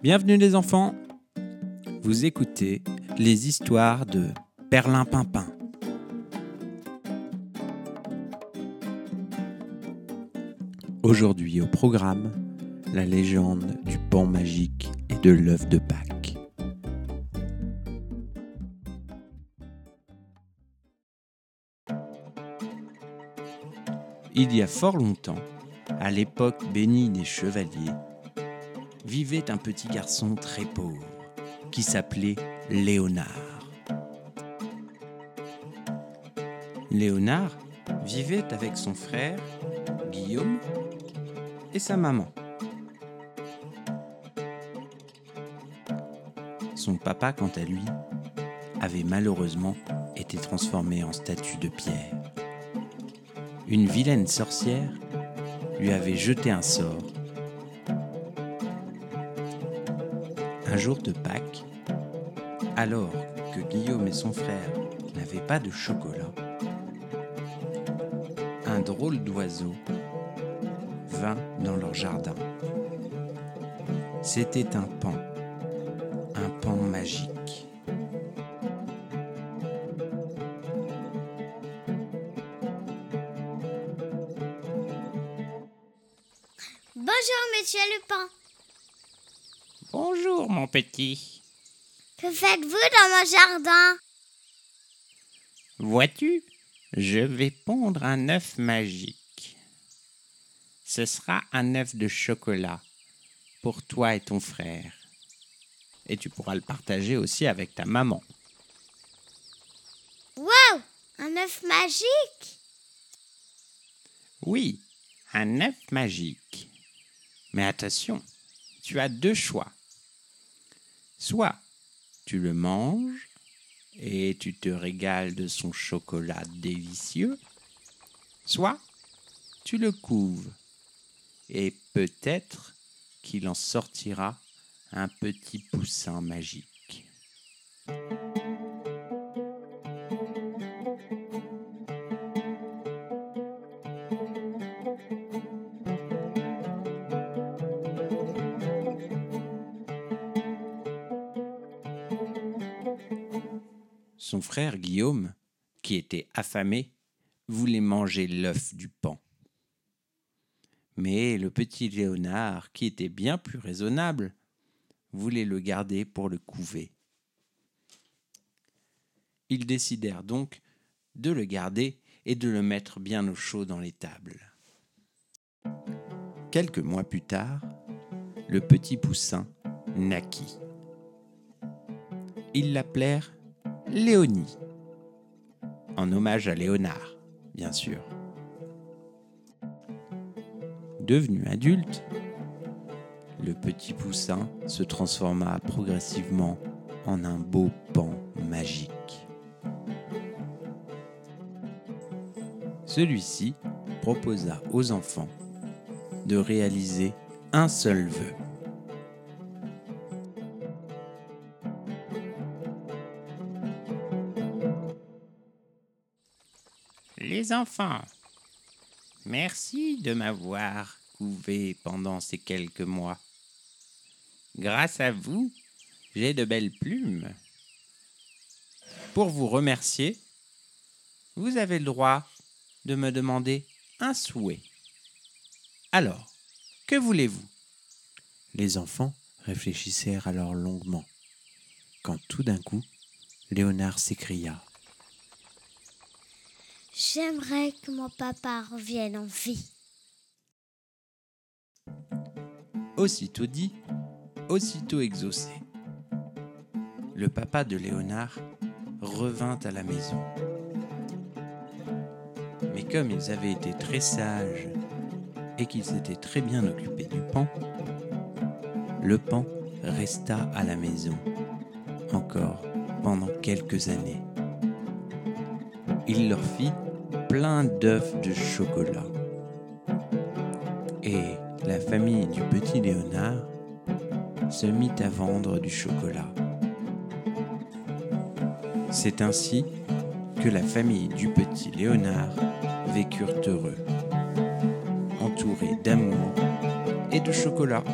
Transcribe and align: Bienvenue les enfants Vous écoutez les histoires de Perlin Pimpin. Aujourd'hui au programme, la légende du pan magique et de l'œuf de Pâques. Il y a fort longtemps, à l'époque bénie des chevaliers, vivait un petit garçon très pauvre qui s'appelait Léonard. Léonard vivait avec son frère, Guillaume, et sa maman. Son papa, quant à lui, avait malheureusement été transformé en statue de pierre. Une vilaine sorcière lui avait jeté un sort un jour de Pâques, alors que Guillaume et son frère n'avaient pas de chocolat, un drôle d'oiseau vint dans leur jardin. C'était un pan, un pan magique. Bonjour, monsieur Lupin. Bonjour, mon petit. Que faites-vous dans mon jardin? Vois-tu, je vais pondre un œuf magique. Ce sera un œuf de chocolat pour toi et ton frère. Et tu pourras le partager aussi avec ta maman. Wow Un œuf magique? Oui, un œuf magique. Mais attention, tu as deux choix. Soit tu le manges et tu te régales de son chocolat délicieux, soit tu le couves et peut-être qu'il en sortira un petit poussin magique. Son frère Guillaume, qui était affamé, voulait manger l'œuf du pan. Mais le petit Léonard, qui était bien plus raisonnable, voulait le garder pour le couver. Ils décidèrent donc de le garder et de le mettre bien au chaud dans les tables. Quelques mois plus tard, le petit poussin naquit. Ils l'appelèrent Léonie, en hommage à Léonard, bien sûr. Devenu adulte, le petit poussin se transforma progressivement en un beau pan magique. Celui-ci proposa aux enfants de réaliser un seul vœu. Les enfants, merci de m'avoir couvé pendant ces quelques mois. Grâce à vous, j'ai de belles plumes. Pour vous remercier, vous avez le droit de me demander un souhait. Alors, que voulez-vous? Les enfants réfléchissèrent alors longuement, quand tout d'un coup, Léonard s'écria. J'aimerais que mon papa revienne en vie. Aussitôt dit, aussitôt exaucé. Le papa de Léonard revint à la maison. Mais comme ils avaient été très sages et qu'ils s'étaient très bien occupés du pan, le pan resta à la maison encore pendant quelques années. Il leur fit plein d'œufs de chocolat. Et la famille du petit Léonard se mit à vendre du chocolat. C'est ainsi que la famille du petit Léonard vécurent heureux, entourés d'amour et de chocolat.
Bienvenue 0.00 0.36
les 0.36 0.54
enfants 0.54 0.94
Vous 2.02 2.24
écoutez 2.24 2.84
les 3.18 3.48
histoires 3.48 4.06
de 4.06 4.26
Perlin 4.70 5.04
Pimpin. 5.04 5.46
Aujourd'hui 11.02 11.60
au 11.60 11.66
programme, 11.66 12.30
la 12.94 13.04
légende 13.04 13.76
du 13.84 13.98
pan 13.98 14.24
magique 14.24 14.88
et 15.08 15.16
de 15.16 15.32
l'œuf 15.32 15.68
de 15.68 15.78
Pâques. 15.78 16.36
Il 24.36 24.54
y 24.54 24.62
a 24.62 24.68
fort 24.68 24.96
longtemps, 24.96 25.42
à 25.98 26.12
l'époque 26.12 26.62
bénie 26.72 27.10
des 27.10 27.24
chevaliers, 27.24 27.90
vivait 29.08 29.50
un 29.50 29.56
petit 29.56 29.88
garçon 29.88 30.34
très 30.34 30.66
pauvre 30.66 31.02
qui 31.70 31.82
s'appelait 31.82 32.36
Léonard. 32.68 33.26
Léonard 36.90 37.56
vivait 38.04 38.44
avec 38.52 38.76
son 38.76 38.92
frère, 38.92 39.38
Guillaume, 40.12 40.58
et 41.72 41.78
sa 41.78 41.96
maman. 41.96 42.28
Son 46.74 46.96
papa, 46.96 47.32
quant 47.32 47.50
à 47.56 47.64
lui, 47.64 47.84
avait 48.82 49.04
malheureusement 49.04 49.74
été 50.16 50.36
transformé 50.36 51.02
en 51.02 51.14
statue 51.14 51.56
de 51.56 51.68
pierre. 51.68 52.14
Une 53.68 53.86
vilaine 53.86 54.26
sorcière 54.26 54.90
lui 55.80 55.92
avait 55.92 56.16
jeté 56.16 56.50
un 56.50 56.62
sort 56.62 57.17
un 60.78 60.80
jour 60.80 60.98
de 60.98 61.10
Pâques, 61.10 61.64
alors 62.76 63.10
que 63.52 63.58
Guillaume 63.68 64.06
et 64.06 64.12
son 64.12 64.32
frère 64.32 64.70
n'avaient 65.16 65.44
pas 65.44 65.58
de 65.58 65.72
chocolat, 65.72 66.30
un 68.64 68.78
drôle 68.78 69.18
d'oiseau 69.18 69.74
vint 71.08 71.36
dans 71.64 71.74
leur 71.74 71.94
jardin. 71.94 72.36
C'était 74.22 74.76
un 74.76 74.84
pan, 75.00 75.14
un 76.36 76.48
pan 76.60 76.76
magique. 76.76 77.66
Bonjour, 86.94 87.42
monsieur 87.56 87.80
Lupin. 87.96 88.28
Bonjour, 90.00 90.48
mon 90.48 90.68
petit. 90.68 91.42
Que 92.18 92.30
faites-vous 92.30 92.68
dans 92.70 93.08
mon 93.10 93.24
jardin? 93.28 93.98
Vois-tu, 95.80 96.44
je 96.92 97.18
vais 97.18 97.50
pondre 97.50 98.04
un 98.04 98.28
œuf 98.28 98.58
magique. 98.58 99.56
Ce 100.84 101.04
sera 101.04 101.42
un 101.50 101.74
œuf 101.74 101.96
de 101.96 102.06
chocolat 102.06 102.80
pour 103.60 103.82
toi 103.82 104.14
et 104.14 104.20
ton 104.20 104.38
frère. 104.38 104.92
Et 106.06 106.16
tu 106.16 106.30
pourras 106.30 106.54
le 106.54 106.60
partager 106.60 107.16
aussi 107.16 107.48
avec 107.48 107.74
ta 107.74 107.84
maman. 107.84 108.22
Wow 110.36 110.80
Un 111.18 111.36
œuf 111.38 111.64
magique? 111.64 112.60
Oui, 114.42 114.80
un 115.32 115.60
œuf 115.60 115.90
magique. 115.90 116.68
Mais 117.52 117.66
attention, 117.66 118.22
tu 118.84 119.00
as 119.00 119.08
deux 119.08 119.34
choix. 119.34 119.66
Soit 121.18 121.56
tu 122.24 122.38
le 122.38 122.54
manges 122.54 123.28
et 123.98 124.36
tu 124.38 124.54
te 124.54 124.68
régales 124.68 125.34
de 125.34 125.48
son 125.48 125.72
chocolat 125.72 126.42
délicieux, 126.56 127.38
soit 128.46 128.78
tu 129.64 129.78
le 129.78 129.90
couves 129.90 130.48
et 131.50 131.74
peut-être 131.92 132.74
qu'il 133.22 133.48
en 133.48 133.54
sortira 133.54 134.38
un 134.92 135.08
petit 135.08 135.58
poussin 135.58 136.20
magique. 136.20 137.04
Son 154.18 154.40
frère 154.40 154.78
Guillaume, 154.78 155.32
qui 155.80 155.94
était 155.94 156.26
affamé, 156.34 156.90
voulait 157.46 157.80
manger 157.80 158.26
l'œuf 158.26 158.74
du 158.74 158.88
pan. 158.88 159.20
Mais 160.96 161.38
le 161.38 161.50
petit 161.50 161.88
Léonard, 161.88 162.72
qui 162.72 162.86
était 162.86 163.08
bien 163.08 163.38
plus 163.38 163.60
raisonnable, 163.60 164.34
voulait 165.12 165.44
le 165.44 165.60
garder 165.60 166.04
pour 166.04 166.28
le 166.28 166.38
couver. 166.38 166.90
Ils 169.50 169.66
décidèrent 169.66 170.24
donc 170.24 170.60
de 171.14 171.30
le 171.30 171.44
garder 171.44 172.00
et 172.26 172.34
de 172.34 172.48
le 172.48 172.60
mettre 172.60 172.98
bien 172.98 173.26
au 173.28 173.36
chaud 173.36 173.64
dans 173.64 173.78
les 173.78 173.92
tables. 173.92 174.52
Quelques 176.50 176.78
mois 176.80 177.04
plus 177.04 177.22
tard, 177.22 177.60
le 178.48 178.60
petit 178.60 178.96
poussin 178.96 179.46
naquit. 179.96 180.58
Ils 182.52 182.72
l'appelèrent 182.72 183.37
Léonie, 183.90 184.58
en 185.96 186.12
hommage 186.12 186.46
à 186.46 186.54
Léonard, 186.54 187.16
bien 187.54 187.72
sûr. 187.72 187.98
Devenu 191.00 191.46
adulte, 191.46 192.04
le 193.42 193.54
petit 193.54 193.94
poussin 193.94 194.46
se 194.66 194.82
transforma 194.82 195.58
progressivement 195.60 196.58
en 197.06 197.24
un 197.24 197.38
beau 197.38 197.70
pan 197.94 198.10
magique. 198.50 199.26
Celui-ci 202.84 203.54
proposa 204.02 204.62
aux 204.70 204.92
enfants 204.92 205.28
de 206.26 206.36
réaliser 206.36 207.14
un 207.52 207.68
seul 207.68 208.08
vœu. 208.08 208.47
Les 217.28 217.52
enfants, 217.52 218.02
merci 219.26 219.98
de 219.98 220.14
m'avoir 220.14 220.96
couvé 221.18 221.76
pendant 221.84 222.20
ces 222.20 222.38
quelques 222.38 222.80
mois. 222.80 223.18
Grâce 224.56 224.98
à 225.00 225.12
vous, 225.12 225.52
j'ai 226.14 226.32
de 226.32 226.46
belles 226.46 226.70
plumes. 226.70 227.30
Pour 229.12 229.28
vous 229.28 229.46
remercier, 229.46 230.16
vous 231.36 231.58
avez 231.58 231.78
le 231.78 231.84
droit 231.84 232.26
de 232.86 232.94
me 232.94 233.12
demander 233.12 233.66
un 234.00 234.14
souhait. 234.14 234.62
Alors, 235.92 236.32
que 236.86 236.96
voulez-vous? 236.96 237.46
Les 238.54 238.78
enfants 238.78 239.12
réfléchissèrent 239.42 240.28
alors 240.28 240.54
longuement, 240.54 241.04
quand 242.02 242.18
tout 242.28 242.42
d'un 242.42 242.58
coup, 242.62 242.82
Léonard 243.50 243.98
s'écria. 243.98 244.64
J'aimerais 247.00 247.70
que 247.80 247.92
mon 247.92 248.08
papa 248.08 248.64
revienne 248.72 249.16
en 249.16 249.24
vie. 249.24 249.70
Aussitôt 252.96 253.46
dit, 253.46 253.72
aussitôt 254.48 254.98
exaucé. 254.98 255.52
Le 257.14 257.28
papa 257.28 257.62
de 257.62 257.76
Léonard 257.76 258.40
revint 259.00 259.60
à 259.62 259.70
la 259.70 259.84
maison. 259.84 260.20
Mais 262.74 262.82
comme 262.82 263.12
ils 263.12 263.30
avaient 263.30 263.52
été 263.52 263.74
très 263.74 264.00
sages 264.00 264.66
et 265.56 265.66
qu'ils 265.66 265.84
s'étaient 265.84 266.16
très 266.16 266.40
bien 266.40 266.66
occupés 266.66 267.06
du 267.06 267.20
pan, 267.32 267.46
le 269.04 269.18
pan 269.18 269.46
resta 269.84 270.50
à 270.52 270.64
la 270.64 270.74
maison 270.74 271.16
encore 272.12 272.60
pendant 273.04 273.28
quelques 273.40 273.88
années. 273.88 274.20
Il 276.08 276.28
leur 276.28 276.42
fit 276.42 276.72
plein 277.28 277.64
d'œufs 277.64 278.14
de 278.22 278.32
chocolat. 278.32 279.04
Et 281.02 281.36
la 281.66 281.78
famille 281.78 282.26
du 282.26 282.40
petit 282.42 282.80
Léonard 282.80 283.46
se 284.50 284.66
mit 284.66 284.90
à 285.00 285.10
vendre 285.10 285.58
du 285.58 285.68
chocolat. 285.68 286.28
C'est 288.90 289.20
ainsi 289.20 289.66
que 290.42 290.48
la 290.48 290.62
famille 290.62 291.08
du 291.08 291.28
petit 291.28 291.70
Léonard 291.70 292.30
vécurent 292.94 293.40
heureux, 293.46 293.76
entourés 295.20 295.76
d'amour 295.84 296.32
et 297.12 297.20
de 297.20 297.32
chocolat. 297.32 297.84